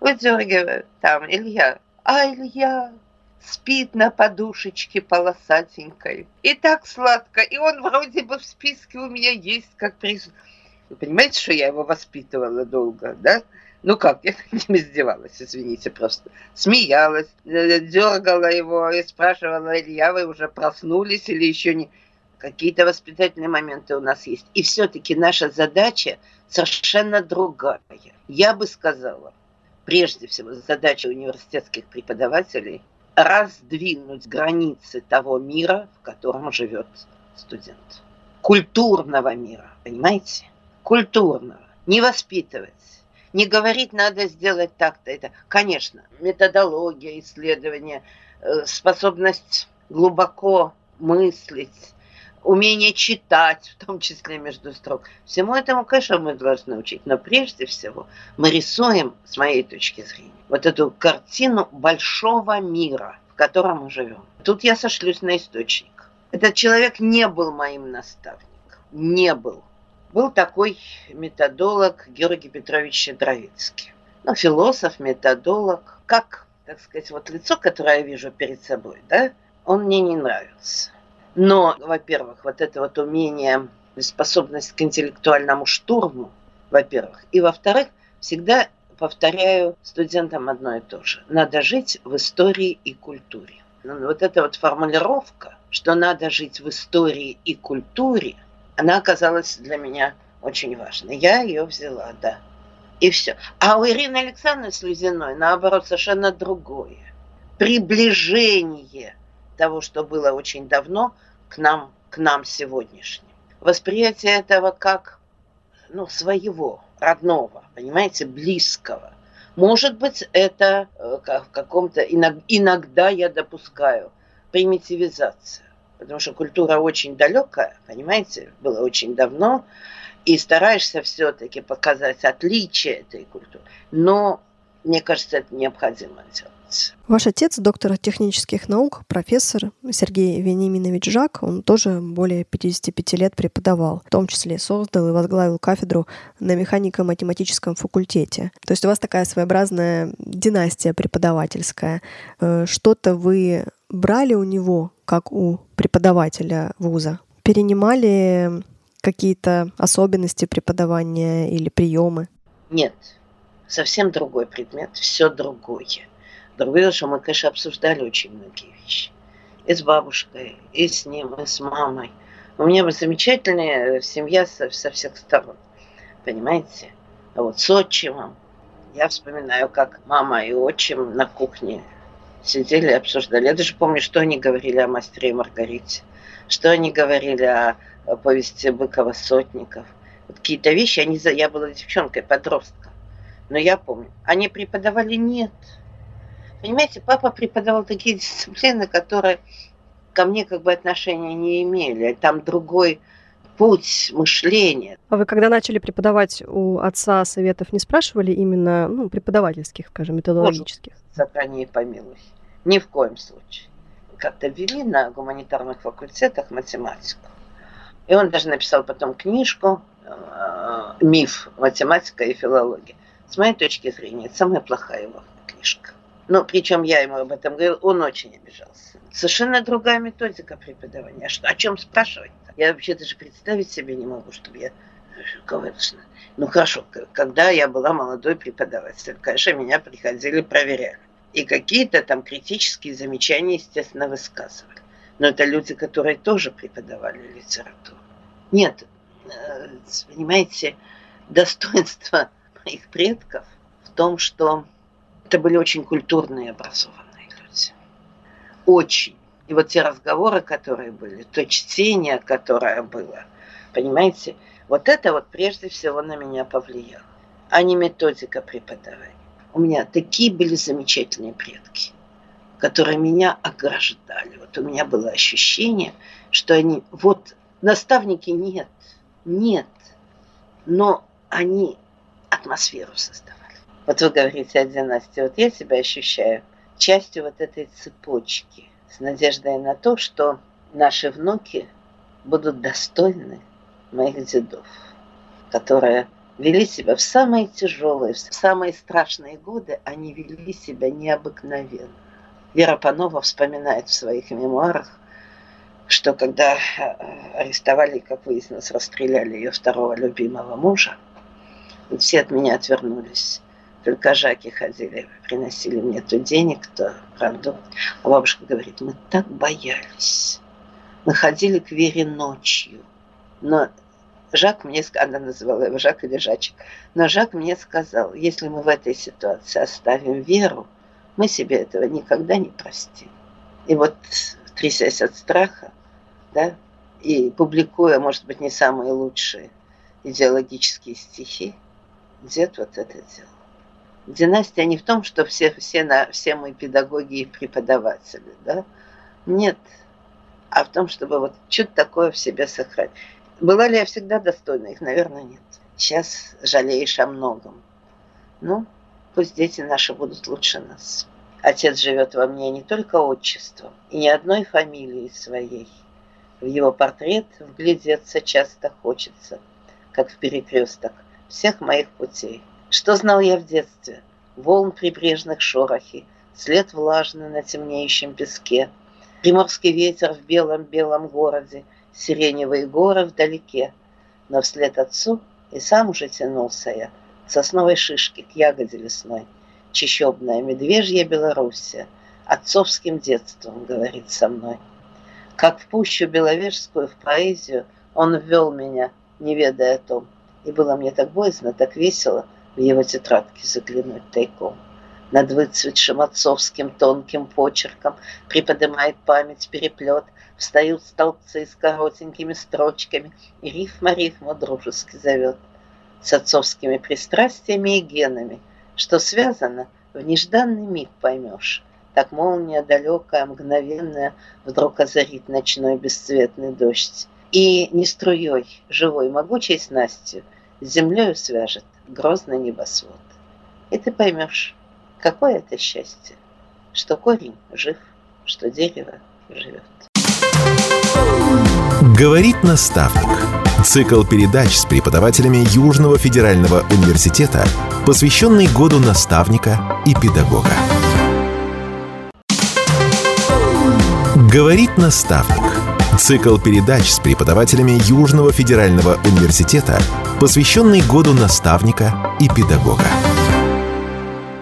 выдергиваю 0.00 0.86
там 1.00 1.26
Илья. 1.26 1.78
А 2.04 2.24
Илья 2.24 2.92
спит 3.42 3.94
на 3.94 4.10
подушечке 4.10 5.00
полосатенькой. 5.00 6.26
И 6.42 6.54
так 6.54 6.86
сладко. 6.86 7.42
И 7.42 7.58
он 7.58 7.82
вроде 7.82 8.22
бы 8.22 8.38
в 8.38 8.44
списке 8.44 8.98
у 8.98 9.08
меня 9.08 9.32
есть 9.32 9.70
как 9.76 9.96
приз. 9.96 10.30
Вы 10.88 10.96
понимаете, 10.96 11.40
что 11.40 11.52
я 11.52 11.66
его 11.66 11.84
воспитывала 11.84 12.64
долго, 12.64 13.14
да? 13.20 13.42
Ну 13.82 13.96
как, 13.96 14.20
я 14.24 14.34
над 14.52 14.68
ним 14.68 14.78
издевалась, 14.78 15.40
извините, 15.40 15.90
просто. 15.90 16.30
Смеялась, 16.54 17.28
э, 17.44 17.80
дергала 17.80 18.50
его 18.50 18.90
и 18.90 19.02
спрашивала, 19.02 19.80
Илья, 19.80 20.12
вы 20.12 20.26
уже 20.26 20.48
проснулись 20.48 21.28
или 21.28 21.44
еще 21.44 21.74
не... 21.74 21.90
Какие-то 22.38 22.84
воспитательные 22.84 23.48
моменты 23.48 23.96
у 23.96 24.00
нас 24.00 24.26
есть. 24.28 24.46
И 24.54 24.62
все-таки 24.62 25.16
наша 25.16 25.50
задача 25.50 26.18
совершенно 26.48 27.20
другая. 27.20 27.80
Я 28.28 28.54
бы 28.54 28.68
сказала, 28.68 29.32
прежде 29.84 30.28
всего, 30.28 30.54
задача 30.54 31.08
университетских 31.08 31.86
преподавателей 31.86 32.80
раздвинуть 33.16 34.28
границы 34.28 35.00
того 35.00 35.38
мира, 35.40 35.88
в 35.98 36.02
котором 36.04 36.52
живет 36.52 36.86
студент. 37.34 38.02
Культурного 38.40 39.34
мира, 39.34 39.72
понимаете? 39.82 40.44
Культурного. 40.84 41.60
Не 41.86 42.00
воспитывать 42.00 42.72
не 43.32 43.46
говорить, 43.46 43.92
надо 43.92 44.26
сделать 44.26 44.70
так-то. 44.76 45.10
Это, 45.10 45.32
конечно, 45.48 46.02
методология 46.20 47.18
исследования, 47.20 48.02
э, 48.40 48.64
способность 48.66 49.68
глубоко 49.88 50.72
мыслить, 50.98 51.94
умение 52.42 52.92
читать, 52.92 53.74
в 53.78 53.84
том 53.84 54.00
числе 54.00 54.38
между 54.38 54.72
строк. 54.72 55.02
Всему 55.24 55.54
этому, 55.54 55.84
конечно, 55.84 56.18
мы 56.18 56.34
должны 56.34 56.76
учить. 56.76 57.02
Но 57.04 57.18
прежде 57.18 57.66
всего 57.66 58.06
мы 58.36 58.50
рисуем, 58.50 59.14
с 59.24 59.36
моей 59.36 59.62
точки 59.62 60.02
зрения, 60.02 60.32
вот 60.48 60.66
эту 60.66 60.90
картину 60.90 61.68
большого 61.72 62.60
мира, 62.60 63.18
в 63.30 63.34
котором 63.34 63.84
мы 63.84 63.90
живем. 63.90 64.24
Тут 64.44 64.64
я 64.64 64.76
сошлюсь 64.76 65.22
на 65.22 65.36
источник. 65.36 66.10
Этот 66.30 66.54
человек 66.54 67.00
не 67.00 67.26
был 67.28 67.52
моим 67.52 67.90
наставником. 67.90 68.46
Не 68.92 69.34
был 69.34 69.62
был 70.12 70.30
такой 70.30 70.78
методолог 71.10 72.08
Георгий 72.08 72.48
Петрович 72.48 72.94
Щедровицкий. 72.94 73.92
Ну, 74.24 74.34
философ, 74.34 74.98
методолог. 75.00 76.00
Как, 76.06 76.46
так 76.66 76.80
сказать, 76.80 77.10
вот 77.10 77.30
лицо, 77.30 77.56
которое 77.56 77.98
я 77.98 78.02
вижу 78.02 78.30
перед 78.30 78.62
собой, 78.62 79.02
да, 79.08 79.32
он 79.64 79.84
мне 79.84 80.00
не 80.00 80.16
нравился. 80.16 80.90
Но, 81.34 81.76
во-первых, 81.78 82.44
вот 82.44 82.60
это 82.60 82.80
вот 82.80 82.98
умение, 82.98 83.68
способность 83.98 84.72
к 84.72 84.80
интеллектуальному 84.80 85.66
штурму, 85.66 86.30
во-первых. 86.70 87.24
И, 87.32 87.40
во-вторых, 87.40 87.88
всегда 88.20 88.68
повторяю 88.98 89.76
студентам 89.82 90.48
одно 90.48 90.76
и 90.76 90.80
то 90.80 91.02
же. 91.04 91.22
Надо 91.28 91.62
жить 91.62 92.00
в 92.04 92.16
истории 92.16 92.78
и 92.84 92.94
культуре. 92.94 93.54
Ну, 93.84 94.06
вот 94.06 94.22
эта 94.22 94.42
вот 94.42 94.56
формулировка, 94.56 95.56
что 95.70 95.94
надо 95.94 96.30
жить 96.30 96.60
в 96.60 96.68
истории 96.68 97.38
и 97.44 97.54
культуре– 97.54 98.36
она 98.78 98.98
оказалась 98.98 99.56
для 99.56 99.76
меня 99.76 100.14
очень 100.40 100.76
важной. 100.76 101.16
Я 101.16 101.42
ее 101.42 101.64
взяла, 101.64 102.12
да. 102.22 102.38
И 103.00 103.10
все. 103.10 103.36
А 103.58 103.76
у 103.76 103.84
Ирины 103.84 104.18
Александровны 104.18 104.70
Слезиной, 104.70 105.34
наоборот, 105.34 105.86
совершенно 105.86 106.30
другое. 106.30 107.12
Приближение 107.58 109.16
того, 109.56 109.80
что 109.80 110.04
было 110.04 110.30
очень 110.30 110.68
давно, 110.68 111.16
к 111.48 111.58
нам, 111.58 111.92
к 112.08 112.18
нам 112.18 112.44
сегодняшним. 112.44 113.28
Восприятие 113.58 114.38
этого 114.38 114.70
как 114.70 115.18
ну, 115.88 116.06
своего, 116.06 116.84
родного, 117.00 117.64
понимаете, 117.74 118.26
близкого. 118.26 119.12
Может 119.56 119.98
быть, 119.98 120.28
это 120.32 120.86
э, 120.94 121.18
в 121.24 121.50
каком-то, 121.50 122.00
иногда 122.00 123.08
я 123.08 123.28
допускаю, 123.28 124.12
примитивизация 124.52 125.67
потому 125.98 126.20
что 126.20 126.32
культура 126.32 126.78
очень 126.78 127.16
далекая, 127.16 127.76
понимаете, 127.86 128.52
было 128.60 128.80
очень 128.80 129.14
давно, 129.14 129.64
и 130.24 130.36
стараешься 130.36 131.02
все-таки 131.02 131.60
показать 131.60 132.24
отличие 132.24 132.94
этой 133.00 133.24
культуры. 133.24 133.64
Но 133.90 134.40
мне 134.84 135.00
кажется, 135.00 135.38
это 135.38 135.54
необходимо 135.54 136.22
делать. 136.32 136.52
Ваш 137.06 137.26
отец, 137.26 137.58
доктор 137.58 137.96
технических 137.96 138.68
наук, 138.68 139.02
профессор 139.06 139.72
Сергей 139.90 140.42
Вениминович 140.42 141.06
Жак, 141.06 141.38
он 141.42 141.62
тоже 141.62 142.00
более 142.02 142.44
55 142.44 143.12
лет 143.14 143.34
преподавал, 143.34 144.02
в 144.04 144.10
том 144.10 144.26
числе 144.26 144.58
создал 144.58 145.08
и 145.08 145.12
возглавил 145.12 145.58
кафедру 145.58 146.06
на 146.40 146.54
механико-математическом 146.54 147.74
факультете. 147.74 148.52
То 148.66 148.72
есть 148.72 148.84
у 148.84 148.88
вас 148.88 148.98
такая 148.98 149.24
своеобразная 149.24 150.12
династия 150.18 150.92
преподавательская. 150.92 152.02
Э, 152.40 152.66
что-то 152.66 153.14
вы 153.14 153.64
брали 153.88 154.34
у 154.34 154.44
него, 154.44 154.92
как 155.04 155.32
у 155.32 155.60
преподавателя 155.76 156.72
вуза? 156.78 157.20
Перенимали 157.42 158.62
какие-то 159.00 159.70
особенности 159.78 160.44
преподавания 160.44 161.50
или 161.50 161.68
приемы? 161.68 162.28
Нет, 162.70 162.94
совсем 163.66 164.10
другой 164.10 164.46
предмет, 164.46 164.90
все 164.92 165.30
другое. 165.30 166.08
Другое, 166.58 166.90
что 166.90 167.06
мы, 167.06 167.20
конечно, 167.20 167.48
обсуждали 167.48 168.02
очень 168.02 168.32
многие 168.32 168.72
вещи. 168.82 169.10
И 169.66 169.74
с 169.74 169.82
бабушкой, 169.82 170.56
и 170.72 170.88
с 170.88 171.06
ним, 171.06 171.34
и 171.34 171.46
с 171.46 171.60
мамой. 171.60 172.10
У 172.58 172.64
меня 172.66 172.82
была 172.82 172.90
замечательная 172.90 174.00
семья 174.00 174.44
со, 174.44 174.70
со 174.70 174.90
всех 174.90 175.16
сторон. 175.16 175.56
Понимаете? 176.24 176.90
А 177.34 177.42
вот 177.42 177.60
с 177.60 177.70
отчимом. 177.70 178.34
Я 178.94 179.08
вспоминаю, 179.08 179.68
как 179.68 180.00
мама 180.06 180.44
и 180.44 180.52
отчим 180.52 181.14
на 181.14 181.26
кухне 181.26 181.82
сидели 182.42 182.88
и 182.88 182.94
обсуждали. 182.94 183.46
Я 183.46 183.54
даже 183.54 183.74
помню, 183.74 184.00
что 184.00 184.20
они 184.20 184.38
говорили 184.38 184.78
о 184.78 184.88
мастере 184.88 185.30
и 185.30 185.32
Маргарите, 185.32 186.02
что 186.48 186.70
они 186.70 186.90
говорили 186.90 187.44
о, 187.44 187.76
о 188.06 188.16
повести 188.16 188.68
Быкова 188.68 189.12
«Сотников». 189.12 189.86
Вот 190.28 190.38
какие-то 190.38 190.70
вещи, 190.72 191.00
они, 191.00 191.16
я 191.16 191.48
была 191.48 191.70
девчонкой, 191.70 192.22
подростком, 192.22 192.92
но 193.48 193.58
я 193.58 193.76
помню. 193.76 194.10
Они 194.24 194.48
преподавали 194.48 195.14
нет. 195.14 195.52
Понимаете, 196.60 197.00
папа 197.00 197.30
преподавал 197.30 197.84
такие 197.84 198.16
дисциплины, 198.18 198.86
которые 198.86 199.40
ко 200.12 200.24
мне 200.24 200.44
как 200.44 200.62
бы 200.62 200.72
отношения 200.72 201.34
не 201.34 201.62
имели. 201.62 202.16
Там 202.20 202.42
другой 202.42 203.00
путь 203.58 204.10
мышления. 204.14 204.96
А 205.10 205.16
вы 205.16 205.26
когда 205.26 205.48
начали 205.48 205.78
преподавать 205.78 206.42
у 206.46 206.78
отца 206.78 207.24
советов, 207.24 207.72
не 207.72 207.80
спрашивали 207.80 208.32
именно 208.32 208.88
ну, 208.88 209.10
преподавательских, 209.10 209.88
скажем, 209.88 210.16
методологических? 210.16 210.92
Сохрани 211.14 211.64
и 211.64 211.66
помилуй. 211.66 212.16
Ни 212.64 212.78
в 212.78 212.88
коем 212.88 213.16
случае. 213.16 213.68
Как-то 214.16 214.48
ввели 214.48 214.82
на 214.82 215.10
гуманитарных 215.10 215.80
факультетах 215.80 216.50
математику. 216.50 217.26
И 218.06 218.14
он 218.14 218.30
даже 218.30 218.48
написал 218.48 218.84
потом 218.84 219.14
книжку 219.14 219.82
э, 220.04 220.92
«Миф. 221.00 221.50
Математика 221.58 222.24
и 222.24 222.32
филология». 222.32 222.96
С 223.28 223.36
моей 223.36 223.54
точки 223.54 223.90
зрения, 223.90 224.26
это 224.26 224.36
самая 224.36 224.60
плохая 224.60 225.02
его 225.02 225.22
книжка. 225.46 225.90
Ну, 226.28 226.44
причем 226.44 226.82
я 226.82 227.00
ему 227.00 227.16
об 227.16 227.32
этом 227.32 227.54
говорил, 227.54 227.78
он 227.82 228.02
очень 228.02 228.34
обижался. 228.34 228.98
Совершенно 229.12 229.62
другая 229.62 229.98
методика 229.98 230.56
преподавания. 230.56 231.26
А 231.26 231.28
что, 231.28 231.48
о 231.48 231.54
чем 231.54 231.76
спрашивать-то? 231.76 232.47
Я 232.58 232.72
вообще 232.72 232.96
даже 232.96 233.14
представить 233.14 233.70
себе 233.70 233.94
не 233.94 234.04
могу, 234.04 234.32
чтобы 234.32 234.58
я 234.58 234.72
конечно. 235.46 236.00
Ну 236.36 236.48
хорошо, 236.48 236.84
когда 237.12 237.50
я 237.50 237.68
была 237.68 237.92
молодой 237.92 238.34
преподавателем, 238.34 239.16
конечно, 239.20 239.52
меня 239.52 239.78
приходили 239.78 240.40
проверяли. 240.40 240.98
И 241.32 241.44
какие-то 241.44 242.02
там 242.02 242.22
критические 242.22 242.94
замечания, 242.94 243.54
естественно, 243.54 244.08
высказывали. 244.08 244.80
Но 245.20 245.28
это 245.28 245.44
люди, 245.44 245.74
которые 245.74 246.16
тоже 246.16 246.50
преподавали 246.50 247.32
литературу. 247.32 247.98
Нет, 248.50 248.84
э, 249.26 249.68
понимаете, 250.08 250.74
достоинство 251.28 252.28
моих 252.64 252.88
предков 252.88 253.44
в 253.84 253.90
том, 253.90 254.18
что 254.18 254.66
это 255.26 255.38
были 255.38 255.56
очень 255.56 255.84
культурные 255.84 256.50
образованные 256.50 257.28
люди. 257.40 257.72
Очень. 258.66 259.16
И 259.48 259.54
вот 259.54 259.68
те 259.68 259.80
разговоры, 259.80 260.42
которые 260.42 260.92
были, 260.92 261.22
то 261.22 261.44
чтение, 261.46 262.18
которое 262.18 262.82
было, 262.82 263.24
понимаете, 263.72 264.36
вот 264.68 264.90
это 264.90 265.12
вот 265.12 265.26
прежде 265.28 265.70
всего 265.70 266.02
на 266.02 266.16
меня 266.16 266.44
повлияло, 266.44 267.02
а 267.48 267.62
не 267.62 267.74
методика 267.74 268.42
преподавания. 268.42 269.14
У 269.54 269.60
меня 269.60 269.86
такие 269.86 270.30
были 270.30 270.54
замечательные 270.54 271.32
предки, 271.32 271.92
которые 272.58 272.98
меня 272.98 273.38
ограждали. 273.42 274.36
Вот 274.36 274.58
у 274.58 274.62
меня 274.62 274.84
было 274.84 275.08
ощущение, 275.08 275.94
что 276.30 276.52
они, 276.52 276.84
вот 276.90 277.34
наставники 277.62 278.28
нет, 278.28 278.68
нет, 279.24 279.66
но 280.66 281.04
они 281.30 281.78
атмосферу 282.28 282.92
создавали. 282.96 283.38
Вот 283.86 284.02
вы 284.02 284.10
говорите 284.10 284.60
о 284.60 284.66
династии, 284.66 285.22
вот 285.22 285.38
я 285.38 285.50
себя 285.50 285.78
ощущаю 285.78 286.42
частью 286.76 287.24
вот 287.24 287.40
этой 287.40 287.70
цепочки– 287.74 288.66
с 288.90 289.00
надеждой 289.00 289.58
на 289.58 289.74
то, 289.74 289.96
что 289.96 290.38
наши 290.72 291.10
внуки 291.10 291.68
будут 292.24 292.60
достойны 292.60 293.40
моих 293.92 294.26
дедов, 294.26 294.66
которые 295.50 296.08
вели 296.38 296.66
себя 296.66 296.94
в 296.96 297.00
самые 297.00 297.46
тяжелые, 297.46 298.14
в 298.14 298.18
самые 298.18 298.72
страшные 298.72 299.36
годы, 299.36 299.80
они 299.84 300.12
вели 300.12 300.52
себя 300.52 300.90
необыкновенно. 300.90 301.88
Вера 302.54 302.76
Панова 302.76 303.20
вспоминает 303.20 303.88
в 303.88 303.94
своих 303.94 304.30
мемуарах, 304.30 304.90
что 305.86 306.12
когда 306.14 306.54
э, 306.54 306.58
арестовали, 307.34 307.98
как 307.98 308.24
выяснилось, 308.26 308.70
расстреляли 308.70 309.36
ее 309.36 309.50
второго 309.50 309.94
любимого 309.94 310.56
мужа, 310.56 310.96
все 311.98 312.20
от 312.20 312.30
меня 312.30 312.56
отвернулись. 312.56 313.40
Жаки 313.84 314.50
ходили, 314.50 315.08
приносили 315.24 315.80
мне 315.80 316.00
то 316.00 316.18
денег, 316.18 316.66
то 316.68 316.94
правду. 317.18 317.56
А 318.02 318.08
бабушка 318.08 318.44
говорит, 318.44 318.80
мы 318.80 318.94
так 319.10 319.26
боялись. 319.28 320.40
Мы 321.04 321.14
ходили 321.14 321.58
к 321.58 321.70
Вере 321.70 322.04
ночью. 322.04 322.84
Но 323.40 323.68
Жак 324.32 324.64
мне, 324.64 324.84
она 324.96 325.18
называла 325.18 325.64
его 325.64 325.78
Жак 325.78 326.04
или 326.04 326.18
Жачек, 326.18 326.54
но 326.94 327.08
Жак 327.08 327.32
мне 327.32 327.56
сказал, 327.56 328.12
если 328.14 328.48
мы 328.48 328.62
в 328.62 328.68
этой 328.68 328.94
ситуации 328.94 329.62
оставим 329.62 330.20
Веру, 330.20 330.66
мы 331.16 331.28
себе 331.28 331.56
этого 331.56 331.84
никогда 331.84 332.36
не 332.36 332.50
простим. 332.50 333.10
И 333.66 333.74
вот, 333.74 333.96
трясясь 334.54 335.00
от 335.00 335.16
страха, 335.16 335.72
да, 336.34 336.54
и 337.00 337.30
публикуя, 337.30 338.00
может 338.00 338.26
быть, 338.26 338.40
не 338.40 338.50
самые 338.50 338.92
лучшие 338.92 339.50
идеологические 340.04 340.94
стихи, 340.94 341.54
дед 342.22 342.58
вот 342.58 342.76
это 342.76 342.94
делал. 342.94 343.37
Династия 344.08 344.64
не 344.64 344.78
в 344.78 344.82
том, 344.82 345.02
что 345.02 345.26
все, 345.26 345.52
все, 345.58 345.84
на, 345.84 346.10
все 346.12 346.34
мы 346.34 346.54
педагоги 346.54 347.16
и 347.16 347.24
преподаватели, 347.26 348.34
да? 348.42 348.64
Нет. 349.26 349.58
А 350.48 350.64
в 350.64 350.68
том, 350.68 350.88
чтобы 350.88 351.20
вот 351.20 351.34
что-то 351.50 351.74
такое 351.74 352.10
в 352.10 352.16
себе 352.16 352.46
сохранить. 352.46 352.90
Была 353.38 353.68
ли 353.68 353.76
я 353.76 353.84
всегда 353.84 354.18
достойна 354.18 354.68
их? 354.68 354.80
Наверное, 354.80 355.24
нет. 355.24 355.42
Сейчас 355.76 356.34
жалеешь 356.42 356.98
о 356.98 357.06
многом. 357.06 357.60
Ну, 358.40 358.64
пусть 359.14 359.34
дети 359.34 359.60
наши 359.60 359.92
будут 359.92 360.26
лучше 360.26 360.60
нас. 360.60 361.06
Отец 361.42 361.76
живет 361.76 362.14
во 362.14 362.26
мне 362.26 362.50
не 362.50 362.62
только 362.62 362.96
отчеством, 362.96 363.72
и 363.90 363.98
ни 363.98 364.08
одной 364.08 364.44
фамилией 364.44 365.10
своей. 365.10 365.68
В 366.40 366.46
его 366.46 366.72
портрет 366.72 367.26
вглядеться 367.40 368.22
часто 368.22 368.72
хочется, 368.82 369.38
как 369.92 370.08
в 370.08 370.16
перекресток 370.16 370.92
всех 371.28 371.60
моих 371.60 371.90
путей. 371.90 372.42
Что 372.70 372.96
знал 372.96 373.20
я 373.20 373.38
в 373.38 373.46
детстве? 373.46 374.02
Волн 374.36 374.72
прибрежных 374.72 375.40
шорохи, 375.40 376.04
след 376.36 376.74
влажный 376.74 377.30
на 377.30 377.42
темнеющем 377.42 378.12
песке, 378.12 378.68
Приморский 379.22 379.72
ветер 379.72 380.12
в 380.12 380.20
белом-белом 380.20 381.08
городе, 381.08 381.64
Сиреневые 381.94 382.66
горы 382.66 383.06
вдалеке. 383.06 383.72
Но 384.28 384.42
вслед 384.42 384.78
отцу 384.78 385.18
и 385.50 385.60
сам 385.60 385.88
уже 385.88 386.08
тянулся 386.08 386.70
я 386.70 386.90
К 387.26 387.30
сосновой 387.30 387.74
шишке, 387.74 388.22
к 388.22 388.36
ягоде 388.36 388.76
лесной. 388.76 389.26
Чищебная 389.72 390.42
медвежья 390.42 391.06
Белоруссия 391.06 391.86
Отцовским 392.26 392.98
детством 392.98 393.64
говорит 393.64 394.10
со 394.10 394.28
мной. 394.28 394.58
Как 395.36 395.58
в 395.58 395.66
пущу 395.68 396.06
беловежскую, 396.06 396.86
в 396.86 396.96
поэзию 396.96 397.64
Он 397.94 398.14
ввел 398.18 398.52
меня, 398.52 398.90
не 399.20 399.34
ведая 399.34 399.76
о 399.76 399.78
том. 399.78 400.06
И 400.44 400.52
было 400.52 400.76
мне 400.76 400.90
так 400.90 401.10
боязно, 401.12 401.54
так 401.54 401.74
весело— 401.74 402.26
в 402.58 402.60
его 402.60 402.82
тетрадке 402.82 403.46
заглянуть 403.46 404.10
тайком. 404.10 404.58
Над 405.12 405.30
выцветшим 405.30 406.00
отцовским 406.00 406.70
тонким 406.70 407.26
почерком 407.26 407.94
приподнимает 408.28 408.96
память 409.06 409.48
переплет, 409.48 410.04
встают 410.36 410.82
столбцы 410.82 411.46
с 411.46 411.54
коротенькими 411.54 412.32
строчками, 412.32 413.12
и 413.42 413.50
рифма 413.50 413.94
рифму 413.94 414.34
дружески 414.34 414.96
зовет. 414.96 415.36
С 416.02 416.12
отцовскими 416.12 416.78
пристрастиями 416.78 417.78
и 417.78 417.80
генами, 417.80 418.40
что 418.74 418.98
связано, 418.98 419.68
в 419.94 420.00
нежданный 420.00 420.66
миг 420.66 420.90
поймешь. 421.00 421.62
Так 421.94 422.10
молния 422.10 422.62
далекая, 422.62 423.24
мгновенная, 423.24 424.14
вдруг 424.44 424.80
озарит 424.80 425.28
ночной 425.28 425.76
бесцветный 425.76 426.52
дождь. 426.52 427.06
И 427.30 427.68
не 427.68 427.86
струей, 427.86 428.62
живой, 428.68 429.10
могучей 429.10 429.60
снастью, 429.60 430.24
с 430.60 430.66
землею 430.66 431.14
свяжет, 431.14 431.64
грозный 431.88 432.38
небосвод. 432.38 432.98
И 433.70 433.78
ты 433.78 433.90
поймешь, 433.90 434.54
какое 434.98 435.38
это 435.38 435.58
счастье, 435.58 436.16
что 436.72 436.96
корень 436.96 437.36
жив, 437.52 437.76
что 438.24 438.50
дерево 438.50 438.94
живет. 439.28 439.62
Говорит 441.98 442.42
наставник. 442.42 443.08
Цикл 443.64 444.04
передач 444.04 444.56
с 444.56 444.64
преподавателями 444.64 445.44
Южного 445.52 445.98
федерального 445.98 446.60
университета, 446.70 447.44
посвященный 447.84 448.46
году 448.46 448.78
наставника 448.78 449.82
и 449.84 449.94
педагога. 449.94 450.52
Говорит 454.32 454.76
наставник. 454.76 455.57
Цикл 455.98 456.38
передач 456.38 456.90
с 456.90 457.00
преподавателями 457.00 457.78
Южного 457.86 458.32
федерального 458.32 458.98
университета, 459.04 459.80
посвященный 460.20 460.80
году 460.80 461.12
наставника 461.12 461.92
и 462.20 462.28
педагога. 462.28 462.84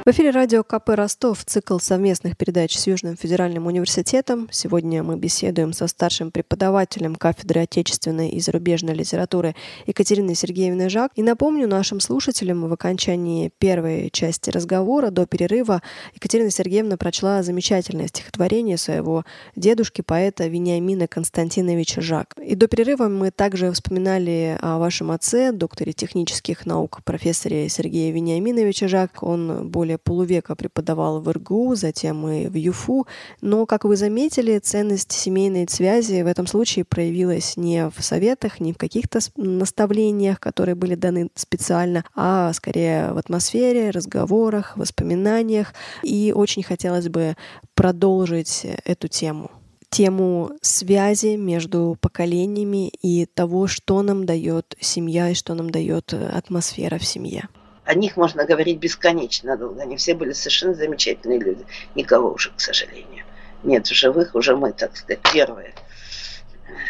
В 0.06 0.10
эфире 0.10 0.30
радио 0.30 0.62
КП 0.62 0.90
Ростов, 0.90 1.44
цикл 1.44 1.80
совместных 1.80 2.36
передач 2.36 2.76
с 2.76 2.86
Южным 2.86 3.16
федеральным 3.16 3.66
университетом. 3.66 4.48
Сегодня 4.52 5.02
мы 5.02 5.16
беседуем 5.16 5.72
со 5.72 5.88
старшим 5.88 6.30
преподавателем 6.30 7.16
кафедры 7.16 7.62
отечественной 7.62 8.28
и 8.28 8.38
зарубежной 8.38 8.94
литературы 8.94 9.56
Екатериной 9.84 10.36
Сергеевной 10.36 10.90
Жак. 10.90 11.10
И 11.16 11.24
напомню 11.24 11.66
нашим 11.66 11.98
слушателям, 11.98 12.68
в 12.68 12.72
окончании 12.72 13.50
первой 13.58 14.10
части 14.12 14.50
разговора 14.50 15.10
до 15.10 15.26
перерыва 15.26 15.82
Екатерина 16.14 16.52
Сергеевна 16.52 16.96
прочла 16.96 17.42
замечательное 17.42 18.06
стихотворение 18.06 18.78
своего 18.78 19.24
дедушки, 19.56 20.02
поэта 20.02 20.46
Вениамина 20.46 21.08
Константиновича 21.08 22.00
Жак. 22.00 22.32
И 22.40 22.54
до 22.54 22.68
перерыва 22.68 23.08
мы 23.08 23.32
также 23.32 23.72
вспоминали 23.72 24.56
о 24.62 24.78
вашем 24.78 25.10
отце, 25.10 25.50
докторе 25.50 25.92
технических 25.92 26.64
наук, 26.64 27.00
профессоре 27.02 27.68
Сергея 27.68 28.12
Вениаминовича 28.12 28.86
Жак. 28.86 29.24
Он 29.24 29.68
более 29.68 29.95
более 29.96 29.98
полувека 29.98 30.54
преподавал 30.54 31.20
в 31.20 31.28
РГУ, 31.28 31.74
затем 31.74 32.28
и 32.28 32.48
в 32.48 32.56
ЮФУ. 32.56 33.06
Но, 33.40 33.66
как 33.66 33.84
вы 33.84 33.96
заметили, 33.96 34.58
ценность 34.58 35.12
семейной 35.12 35.66
связи 35.68 36.22
в 36.22 36.26
этом 36.26 36.46
случае 36.46 36.84
проявилась 36.84 37.56
не 37.56 37.88
в 37.88 38.02
советах, 38.02 38.60
не 38.60 38.72
в 38.72 38.78
каких-то 38.78 39.20
наставлениях, 39.36 40.40
которые 40.40 40.74
были 40.74 40.94
даны 40.94 41.28
специально, 41.34 42.04
а 42.14 42.52
скорее 42.52 43.12
в 43.12 43.18
атмосфере, 43.18 43.90
разговорах, 43.90 44.76
воспоминаниях. 44.76 45.74
И 46.02 46.32
очень 46.34 46.62
хотелось 46.62 47.08
бы 47.08 47.36
продолжить 47.74 48.66
эту 48.84 49.08
тему 49.08 49.50
тему 49.88 50.50
связи 50.62 51.36
между 51.36 51.96
поколениями 52.00 52.88
и 53.02 53.24
того, 53.24 53.68
что 53.68 54.02
нам 54.02 54.26
дает 54.26 54.76
семья 54.80 55.30
и 55.30 55.34
что 55.34 55.54
нам 55.54 55.70
дает 55.70 56.12
атмосфера 56.12 56.98
в 56.98 57.04
семье. 57.04 57.48
О 57.86 57.94
них 57.94 58.16
можно 58.16 58.44
говорить 58.44 58.80
бесконечно 58.80 59.56
долго. 59.56 59.80
Они 59.80 59.96
все 59.96 60.14
были 60.14 60.32
совершенно 60.32 60.74
замечательные 60.74 61.38
люди. 61.38 61.64
Никого 61.94 62.32
уже, 62.32 62.50
к 62.50 62.60
сожалению, 62.60 63.24
нет 63.62 63.86
в 63.86 63.94
живых. 63.94 64.34
Уже 64.34 64.56
мы, 64.56 64.72
так 64.72 64.96
сказать, 64.96 65.20
первые 65.32 65.72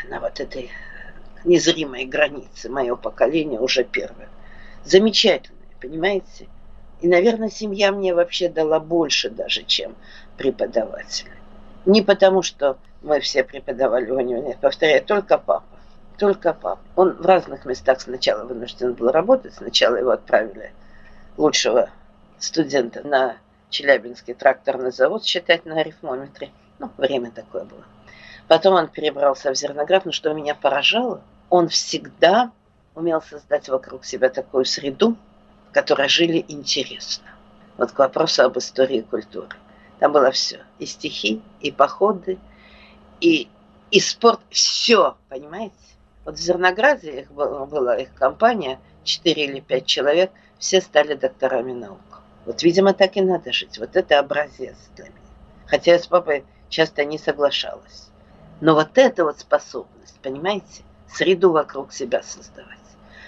на 0.08 0.20
вот 0.20 0.40
этой 0.40 0.70
незримой 1.44 2.06
границе. 2.06 2.70
Мое 2.70 2.96
поколение 2.96 3.60
уже 3.60 3.84
первое. 3.84 4.30
Замечательные, 4.84 5.68
понимаете? 5.82 6.48
И, 7.02 7.08
наверное, 7.08 7.50
семья 7.50 7.92
мне 7.92 8.14
вообще 8.14 8.48
дала 8.48 8.80
больше 8.80 9.28
даже, 9.28 9.64
чем 9.64 9.94
преподаватели. 10.38 11.30
Не 11.84 12.00
потому, 12.00 12.40
что 12.40 12.78
мы 13.02 13.20
все 13.20 13.44
преподавали 13.44 14.10
в 14.10 14.14
университете, 14.14 14.58
повторяю, 14.62 15.04
только 15.04 15.36
папа. 15.36 15.62
Только 16.16 16.54
папа. 16.54 16.80
Он 16.94 17.12
в 17.12 17.26
разных 17.26 17.66
местах 17.66 18.00
сначала 18.00 18.44
вынужден 18.44 18.94
был 18.94 19.10
работать, 19.10 19.52
сначала 19.52 19.96
его 19.96 20.12
отправили 20.12 20.72
лучшего 21.36 21.90
студента 22.38 23.06
на 23.06 23.36
Челябинский 23.70 24.34
тракторный 24.34 24.92
завод 24.92 25.24
считать 25.24 25.64
на 25.66 25.80
арифмометре. 25.80 26.50
Ну, 26.78 26.90
время 26.96 27.30
такое 27.30 27.64
было. 27.64 27.84
Потом 28.48 28.74
он 28.74 28.88
перебрался 28.88 29.50
в 29.50 29.56
Зерноград, 29.56 30.04
но 30.04 30.12
что 30.12 30.32
меня 30.32 30.54
поражало, 30.54 31.20
он 31.50 31.68
всегда 31.68 32.52
умел 32.94 33.20
создать 33.20 33.68
вокруг 33.68 34.04
себя 34.04 34.28
такую 34.28 34.64
среду, 34.64 35.16
в 35.70 35.74
которой 35.74 36.08
жили 36.08 36.44
интересно. 36.48 37.26
Вот 37.76 37.92
к 37.92 37.98
вопросу 37.98 38.44
об 38.44 38.56
истории 38.56 38.98
и 38.98 39.02
культуре. 39.02 39.48
Там 39.98 40.12
было 40.12 40.30
все. 40.30 40.60
И 40.78 40.86
стихи, 40.86 41.42
и 41.60 41.70
походы, 41.72 42.38
и, 43.20 43.48
и 43.90 44.00
спорт. 44.00 44.40
Все, 44.50 45.16
понимаете? 45.28 45.74
Вот 46.24 46.36
в 46.36 46.38
Зернограде 46.38 47.22
их 47.22 47.32
была, 47.32 47.66
была 47.66 47.96
их 47.96 48.14
компания, 48.14 48.78
4 49.04 49.44
или 49.44 49.60
5 49.60 49.86
человек– 49.86 50.30
все 50.58 50.80
стали 50.80 51.14
докторами 51.14 51.72
наук. 51.72 52.22
Вот, 52.44 52.62
видимо, 52.62 52.92
так 52.92 53.16
и 53.16 53.20
надо 53.20 53.52
жить. 53.52 53.78
Вот 53.78 53.96
это 53.96 54.18
образец 54.18 54.76
для 54.94 55.06
меня. 55.06 55.16
Хотя 55.66 55.92
я 55.92 55.98
с 55.98 56.06
папой 56.06 56.44
часто 56.68 57.04
не 57.04 57.18
соглашалась. 57.18 58.10
Но 58.60 58.74
вот 58.74 58.96
эта 58.96 59.24
вот 59.24 59.40
способность, 59.40 60.18
понимаете, 60.22 60.82
среду 61.08 61.52
вокруг 61.52 61.92
себя 61.92 62.22
создавать. 62.22 62.78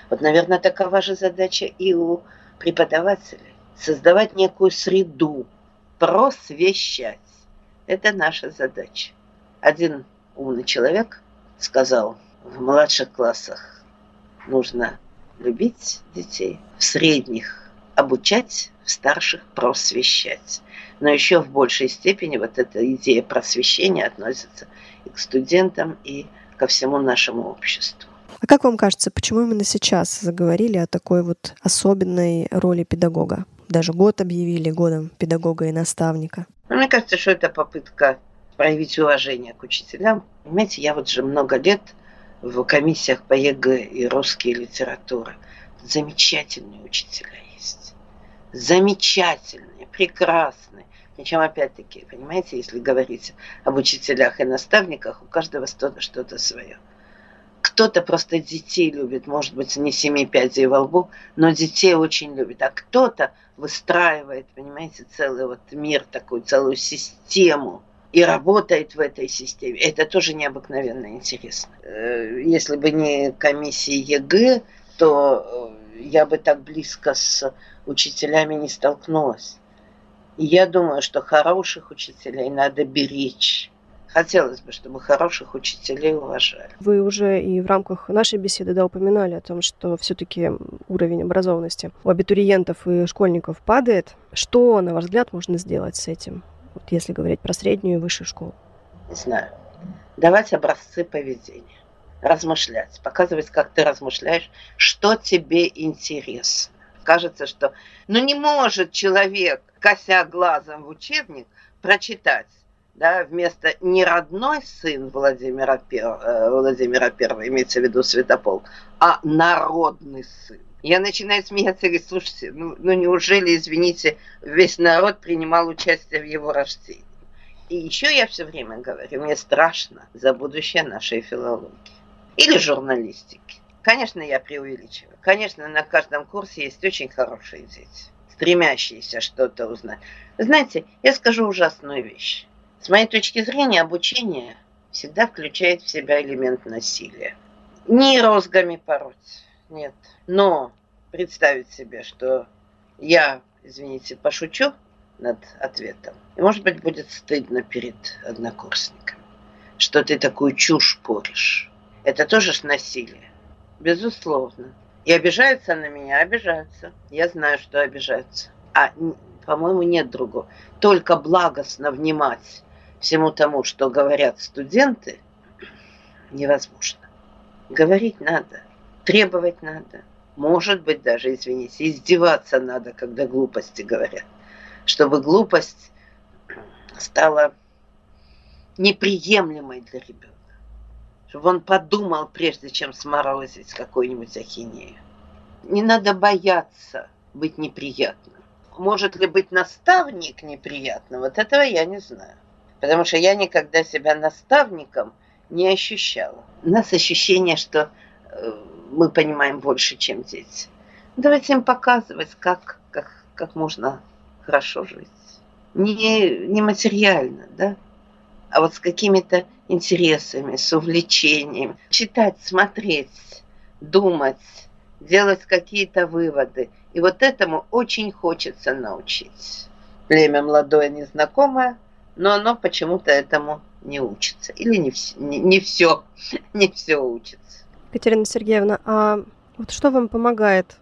Вот, 0.09 0.21
наверное, 0.21 0.59
такова 0.59 1.03
же 1.03 1.17
задача 1.17 1.67
и 1.67 1.95
у 1.95 2.23
преподавателей. 2.59 3.55
Создавать 3.77 4.35
некую 4.35 4.71
среду, 4.71 5.47
просвещать. 5.99 7.19
Это 7.87 8.13
наша 8.13 8.51
задача. 8.51 9.13
Один 9.61 10.05
умный 10.37 10.65
человек 10.65 11.21
сказал, 11.59 12.17
в 12.45 12.61
младших 12.61 13.13
классах 13.13 13.83
нужно 14.47 14.99
любить 15.39 16.01
детей, 16.15 16.59
в 16.79 16.85
средних 16.85 17.71
обучать, 17.95 18.71
в 18.85 18.91
старших 18.91 19.45
просвещать. 19.55 20.63
Но 21.01 21.11
еще 21.11 21.41
в 21.41 21.49
большей 21.49 21.89
степени 21.89 22.37
вот 22.37 22.59
эта 22.59 22.95
идея 22.95 23.23
просвещения 23.23 24.07
относится 24.07 24.67
и 25.05 25.11
к 25.11 25.19
студентам, 25.19 25.97
и 26.05 26.27
ко 26.57 26.67
всему 26.67 26.99
нашему 26.99 27.49
обществу. 27.49 28.09
А 28.41 28.47
как 28.47 28.65
вам 28.65 28.77
кажется, 28.77 29.11
почему 29.11 29.43
именно 29.43 29.65
сейчас 29.65 30.21
заговорили 30.21 30.79
о 30.79 30.87
такой 30.87 31.23
вот 31.23 31.55
особенной 31.61 32.47
роли 32.51 32.85
педагога? 32.85 33.47
Даже 33.69 33.93
год 33.93 34.21
объявили 34.21 34.71
годом 34.71 35.11
педагога 35.19 35.67
и 35.67 35.73
наставника. 35.73 36.47
Ну, 36.69 36.77
мне 36.77 36.89
кажется, 36.89 37.17
что 37.17 37.33
это 37.33 37.49
попытка 37.49 38.19
проявить 38.57 38.99
уважение 38.99 39.55
к 39.55 39.63
учителям. 39.63 40.25
Понимаете, 40.45 40.83
я 40.83 40.95
вот 40.95 41.09
же 41.09 41.23
много 41.23 41.57
лет 41.57 41.81
в 42.43 42.65
комиссиях 42.65 43.23
по 43.23 43.35
ЕГЭ 43.35 43.83
и 43.83 44.07
русской 44.07 44.55
литературы. 44.55 45.37
Замечательные 45.83 46.83
учителя 46.83 47.39
есть. 47.55 47.95
Замечательные, 48.53 49.87
прекрасные. 49.87 50.87
Причем, 51.17 51.41
опять-таки, 51.41 52.07
понимаете, 52.09 52.57
если 52.57 52.79
говорить 52.79 53.35
об 53.65 53.77
учителях 53.77 54.41
и 54.41 54.45
наставниках, 54.45 55.23
у 55.23 55.27
каждого 55.27 55.67
что-то 55.67 56.01
что 56.01 56.39
свое. 56.39 56.79
Кто-то 57.61 58.03
просто 58.03 58.39
детей 58.39 58.91
любит, 58.91 59.27
может 59.27 59.55
быть, 59.55 59.77
не 59.77 59.91
семи 59.91 60.27
пядей 60.27 60.67
во 60.67 60.81
лбу, 60.81 61.11
но 61.35 61.51
детей 61.51 61.95
очень 61.95 62.35
любит. 62.37 62.63
А 62.63 62.71
кто-то 62.71 63.33
выстраивает, 63.57 64.47
понимаете, 64.55 65.07
целый 65.17 65.47
вот 65.47 65.61
мир, 65.73 66.05
такую 66.11 66.43
целую 66.43 66.77
систему– 66.77 67.83
и 68.13 68.23
работает 68.25 68.95
в 68.95 69.01
этой 69.01 69.29
системе. 69.29 69.79
Это 69.81 70.07
тоже 70.07 70.35
необыкновенно 70.35 71.07
интересно. 71.07 71.73
Э, 71.83 72.41
если 72.41 72.77
бы 72.77 72.91
не 72.91 73.33
комиссии 73.33 73.95
ЕГЭ, 73.95 74.63
то 74.97 75.75
э, 75.97 76.01
я 76.01 76.27
бы 76.27 76.39
так 76.39 76.63
близко 76.63 77.15
с 77.15 77.53
учителями 77.87 78.55
не 78.55 78.69
столкнулась. 78.69 79.59
И 80.37 80.47
я 80.47 80.67
думаю, 80.67 81.03
что 81.03 81.21
хороших 81.21 81.91
учителей 81.91 82.49
надо 82.49 82.85
беречь. 82.85 83.71
Хотелось 84.07 84.63
бы, 84.63 84.73
чтобы 84.73 85.01
хороших 85.01 85.55
учителей 85.55 86.15
уважали. 86.15 86.71
Вы 86.81 87.03
уже 87.03 87.43
и 87.43 87.61
в 87.61 87.67
рамках 87.67 88.09
нашей 88.09 88.39
беседы 88.39 88.73
да, 88.73 88.87
упоминали 88.87 89.35
о 89.35 89.43
том, 89.43 89.61
что 89.61 89.99
все-таки 89.99 90.51
уровень 90.89 91.23
образованности 91.23 91.91
у 92.05 92.09
абитуриентов 92.09 92.87
и 92.87 93.05
школьников 93.05 93.61
падает. 93.61 94.15
Что, 94.33 94.81
на 94.81 94.95
ваш 94.95 95.05
взгляд, 95.05 95.35
можно 95.35 95.59
сделать 95.59 95.97
с 95.97 96.09
этим? 96.09 96.43
Вот 96.79 96.93
если 96.93 97.13
говорить 97.13 97.41
про 97.41 97.53
среднюю 97.53 97.99
и 97.99 98.01
высшую 98.01 98.27
школу? 98.27 98.55
Не 99.09 99.15
знаю. 99.15 99.51
Давать 100.17 100.53
образцы 100.53 101.05
поведения. 101.05 101.65
Размышлять. 102.23 103.01
Показывать, 103.03 103.51
как 103.51 103.71
ты 103.71 103.85
размышляешь, 103.85 104.51
что 104.77 105.17
тебе 105.17 105.71
интересно. 105.75 106.73
Кажется, 107.05 107.47
что 107.47 107.73
ну 108.07 108.23
не 108.23 108.35
может 108.35 108.93
человек, 108.93 109.63
кося 109.79 110.25
глазом 110.25 110.85
в 110.85 110.89
учебник, 110.89 111.47
прочитать 111.81 112.47
да, 112.95 113.25
вместо 113.25 113.75
не 113.81 114.05
родной 114.05 114.63
сын 114.63 115.09
Владимира, 115.09 115.79
Пер, 115.79 116.05
э, 116.05 116.51
Владимира 116.51 117.11
Первого, 117.11 117.47
имеется 117.47 117.81
в 117.81 117.85
виду 117.85 118.03
Святополк, 118.03 118.65
а 118.99 119.21
народный 119.23 120.25
сын. 120.25 120.59
Я 120.83 121.01
начинаю 121.01 121.45
смеяться 121.45 121.87
и 121.87 121.89
говорить, 121.89 122.09
слушайте, 122.09 122.53
ну, 122.53 122.77
ну 122.79 122.93
неужели, 122.93 123.57
извините, 123.57 124.17
весь 124.43 124.79
народ 124.79 125.21
принимал 125.21 125.67
участие 125.69 126.21
в 126.21 126.25
его 126.25 126.53
рождении? 126.53 127.03
И 127.69 127.77
еще 127.77 128.15
я 128.15 128.27
все 128.27 128.45
время 128.45 128.79
говорю, 128.79 129.23
мне 129.23 129.37
страшно 129.37 130.09
за 130.15 130.33
будущее 130.33 130.85
нашей 130.85 131.21
филологии. 131.21 131.73
Или 132.37 132.57
журналистики. 132.59 133.57
Конечно, 133.83 134.21
я 134.21 134.39
преувеличиваю. 134.39 135.17
Конечно, 135.21 135.67
на 135.69 135.83
каждом 135.83 136.25
курсе 136.25 136.65
есть 136.65 136.85
очень 136.85 137.09
хорошие 137.09 137.63
дети, 137.63 138.05
стремящиеся 138.33 139.21
что-то 139.21 139.67
узнать. 139.67 139.99
знаете, 140.39 140.85
я 141.03 141.13
скажу 141.13 141.47
ужасную 141.47 142.05
вещь. 142.05 142.47
С 142.81 142.89
моей 142.89 143.07
точки 143.07 143.43
зрения, 143.43 143.83
обучение 143.83 144.57
всегда 144.93 145.27
включает 145.27 145.83
в 145.83 145.91
себя 145.91 146.23
элемент 146.23 146.65
насилия. 146.65 147.37
Не 147.87 148.21
розгами 148.21 148.77
пороть, 148.77 149.45
нет. 149.71 149.95
Но 150.27 150.73
представить 151.11 151.71
себе, 151.71 152.03
что 152.03 152.47
я, 152.99 153.41
извините, 153.63 154.17
пошучу 154.17 154.73
над 155.19 155.39
ответом, 155.61 156.15
и, 156.37 156.43
может 156.43 156.63
быть, 156.63 156.81
будет 156.81 157.11
стыдно 157.11 157.63
перед 157.63 157.97
однокурсниками, 158.25 159.23
что 159.77 160.05
ты 160.05 160.19
такую 160.19 160.55
чушь 160.55 161.01
поришь. 161.03 161.71
Это 162.05 162.27
тоже 162.27 162.53
ж 162.53 162.63
насилие. 162.63 163.31
Безусловно. 163.81 164.73
И 165.05 165.13
обижаются 165.13 165.75
на 165.75 165.89
меня, 165.89 166.19
обижаются. 166.19 166.93
Я 167.11 167.29
знаю, 167.29 167.59
что 167.59 167.81
обижаются. 167.81 168.51
А 168.75 168.93
по-моему, 169.49 169.83
нет 169.83 170.11
другого. 170.11 170.47
Только 170.79 171.17
благостно 171.17 171.91
внимать 171.91 172.63
всему 173.01 173.31
тому, 173.31 173.65
что 173.65 173.89
говорят 173.89 174.39
студенты, 174.41 175.21
невозможно. 176.31 177.01
Говорить 177.71 178.21
надо, 178.21 178.61
требовать 179.09 179.63
надо. 179.63 180.03
Может 180.37 180.83
быть, 180.83 181.01
даже, 181.01 181.35
извините, 181.35 181.89
издеваться 181.89 182.61
надо, 182.61 182.93
когда 182.93 183.27
глупости 183.27 183.81
говорят. 183.81 184.27
Чтобы 184.85 185.23
глупость 185.23 185.93
стала 186.99 187.55
неприемлемой 188.77 189.81
для 189.81 190.01
ребенка. 190.01 190.29
Чтобы 191.29 191.49
он 191.49 191.61
подумал, 191.63 192.29
прежде 192.29 192.69
чем 192.69 192.93
сморозить 192.93 193.73
какую-нибудь 193.73 194.37
ахинею. 194.37 194.99
Не 195.63 195.83
надо 195.83 196.13
бояться 196.13 197.09
быть 197.33 197.57
неприятным. 197.57 198.37
Может 198.77 199.17
ли 199.17 199.27
быть 199.27 199.51
наставник 199.51 200.43
неприятным? 200.43 201.21
Вот 201.21 201.39
этого 201.39 201.63
я 201.63 201.87
не 201.87 201.99
знаю. 201.99 202.37
Потому 202.79 203.07
что 203.07 203.17
я 203.17 203.35
никогда 203.35 203.83
себя 203.85 204.15
наставником 204.15 205.15
не 205.49 205.67
ощущала. 205.67 206.45
У 206.63 206.69
нас 206.69 206.93
ощущение, 206.93 207.57
что 207.57 207.91
мы 208.91 209.11
понимаем 209.11 209.61
больше, 209.61 209.97
чем 209.97 210.23
дети. 210.23 210.69
Давайте 211.17 211.53
им 211.55 211.63
показывать, 211.63 212.31
как, 212.39 212.79
как, 212.91 213.11
как 213.35 213.55
можно 213.55 214.01
хорошо 214.43 214.85
жить. 214.85 215.09
Не, 215.75 216.47
не 216.47 216.63
материально, 216.63 217.47
да, 217.57 217.77
а 218.51 218.61
вот 218.61 218.75
с 218.75 218.79
какими-то 218.79 219.45
интересами, 219.69 220.57
с 220.57 220.73
увлечением. 220.73 221.77
Читать, 221.91 222.37
смотреть, 222.41 223.43
думать, 223.81 224.37
делать 225.01 225.45
какие-то 225.45 226.07
выводы. 226.07 226.71
И 226.95 227.01
вот 227.01 227.23
этому 227.23 227.67
очень 227.71 228.11
хочется 228.11 228.75
научить. 228.75 229.69
Племя 230.09 230.43
молодое, 230.43 230.89
незнакомое, 230.89 231.77
но 232.17 232.33
оно 232.33 232.57
почему-то 232.57 233.11
этому 233.11 233.61
не 233.83 234.01
учится. 234.01 234.53
Или 234.53 234.77
не, 234.77 234.93
не, 235.17 235.39
не 235.39 235.61
все, 235.61 236.03
не 236.55 236.71
все 236.73 236.97
учится. 236.97 237.39
Катерина 237.93 238.25
Сергеевна, 238.25 238.81
а 238.85 239.21
вот 239.57 239.71
что 239.71 239.91
вам 239.91 240.09
помогает? 240.09 240.77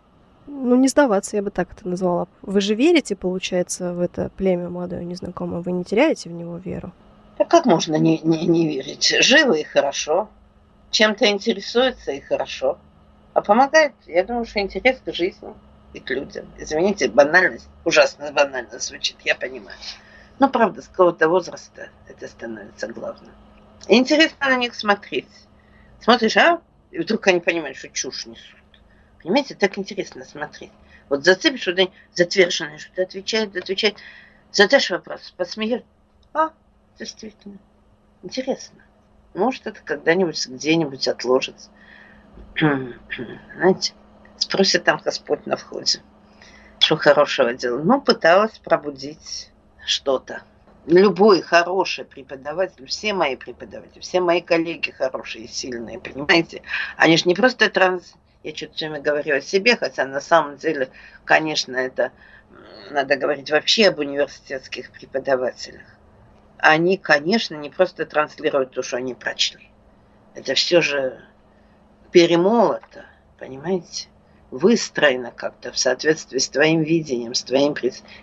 Ну, 0.46 0.76
не 0.76 0.88
сдаваться, 0.88 1.36
я 1.36 1.42
бы 1.42 1.50
так 1.50 1.72
это 1.72 1.88
назвала. 1.88 2.28
Вы 2.42 2.60
же 2.60 2.74
верите, 2.74 3.16
получается, 3.16 3.92
в 3.92 4.00
это 4.00 4.30
племя 4.36 4.68
молодое 4.68 5.04
незнакомое? 5.04 5.60
Вы 5.60 5.72
не 5.72 5.84
теряете 5.84 6.28
в 6.28 6.32
него 6.32 6.56
веру? 6.56 6.92
А 7.38 7.44
как 7.44 7.66
можно 7.66 7.96
не, 7.96 8.18
не, 8.18 8.46
не 8.46 8.66
верить? 8.66 9.16
Живы 9.20 9.60
и 9.60 9.64
хорошо. 9.64 10.28
Чем-то 10.90 11.28
интересуется 11.28 12.12
и 12.12 12.20
хорошо. 12.20 12.78
А 13.34 13.42
помогает, 13.42 13.92
я 14.06 14.24
думаю, 14.24 14.46
что 14.46 14.60
интерес 14.60 14.98
к 15.04 15.12
жизни 15.12 15.52
и 15.92 16.00
к 16.00 16.10
людям. 16.10 16.46
Извините, 16.58 17.08
банальность, 17.08 17.68
ужасно 17.84 18.32
банально 18.32 18.78
звучит, 18.78 19.16
я 19.24 19.34
понимаю. 19.34 19.76
Но, 20.38 20.48
правда, 20.48 20.82
с 20.82 20.88
какого-то 20.88 21.28
возраста 21.28 21.88
это 22.08 22.28
становится 22.28 22.88
главным. 22.88 23.32
Интересно 23.88 24.48
на 24.48 24.56
них 24.56 24.74
смотреть. 24.74 25.28
Смотришь, 26.00 26.36
а? 26.36 26.60
И 26.90 26.98
вдруг 26.98 27.26
они 27.26 27.40
понимают, 27.40 27.76
что 27.76 27.88
чушь 27.88 28.26
несут. 28.26 28.56
Понимаете, 29.22 29.54
так 29.54 29.76
интересно 29.78 30.24
смотреть. 30.24 30.72
Вот 31.08 31.24
зацепишь 31.24 31.62
что-то 31.62 31.90
затверженное, 32.14 32.78
что-то 32.78 33.02
отвечает, 33.02 33.56
отвечает. 33.56 33.96
Задашь 34.52 34.90
вопрос, 34.90 35.34
посмеешь. 35.36 35.82
А, 36.32 36.50
действительно, 36.98 37.58
интересно. 38.22 38.82
Может, 39.34 39.66
это 39.66 39.80
когда-нибудь 39.84 40.46
где-нибудь 40.46 41.08
отложится. 41.08 41.70
Знаете, 42.58 43.92
спросит 44.38 44.84
там 44.84 45.00
Господь 45.04 45.46
на 45.46 45.56
входе, 45.56 46.00
что 46.78 46.96
хорошего 46.96 47.52
делал. 47.54 47.82
Ну, 47.82 48.00
пыталась 48.00 48.58
пробудить 48.58 49.50
что-то. 49.84 50.42
Любой 50.86 51.42
хороший 51.42 52.04
преподаватель, 52.04 52.86
все 52.86 53.12
мои 53.12 53.34
преподаватели, 53.34 53.98
все 53.98 54.20
мои 54.20 54.40
коллеги 54.40 54.92
хорошие, 54.92 55.48
сильные, 55.48 55.98
понимаете? 55.98 56.62
Они 56.96 57.16
же 57.16 57.24
не 57.26 57.34
просто 57.34 57.68
транс... 57.68 58.14
Я 58.44 58.54
что-то 58.54 58.74
время 58.78 59.00
говорю 59.00 59.36
о 59.36 59.40
себе, 59.40 59.76
хотя 59.76 60.04
на 60.04 60.20
самом 60.20 60.56
деле, 60.58 60.90
конечно, 61.24 61.74
это 61.76 62.12
надо 62.92 63.16
говорить 63.16 63.50
вообще 63.50 63.88
об 63.88 63.98
университетских 63.98 64.92
преподавателях. 64.92 65.82
Они, 66.58 66.96
конечно, 66.96 67.56
не 67.56 67.70
просто 67.70 68.06
транслируют 68.06 68.70
то, 68.70 68.82
что 68.82 68.98
они 68.98 69.14
прочли. 69.14 69.68
Это 70.36 70.54
все 70.54 70.80
же 70.80 71.20
перемолото, 72.12 73.06
понимаете? 73.40 74.06
Выстроено 74.52 75.32
как-то 75.32 75.72
в 75.72 75.78
соответствии 75.78 76.38
с 76.38 76.48
твоим 76.48 76.82
видением, 76.82 77.34
с 77.34 77.42
твоим... 77.42 77.74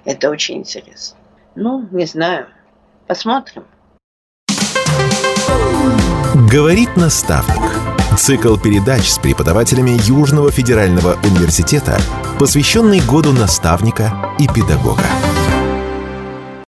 Это 0.06 0.30
очень 0.30 0.60
интересно. 0.60 1.18
Ну, 1.56 1.88
не 1.92 2.06
знаю. 2.06 2.48
Посмотрим. 3.08 3.64
Говорит 6.52 6.96
наставник. 6.98 7.62
Цикл 8.18 8.58
передач 8.58 9.10
с 9.10 9.18
преподавателями 9.18 9.98
Южного 10.08 10.52
федерального 10.52 11.16
университета, 11.24 11.98
посвященный 12.40 13.02
году 13.02 13.34
наставника 13.34 14.36
и 14.40 14.48
педагога. 14.48 15.04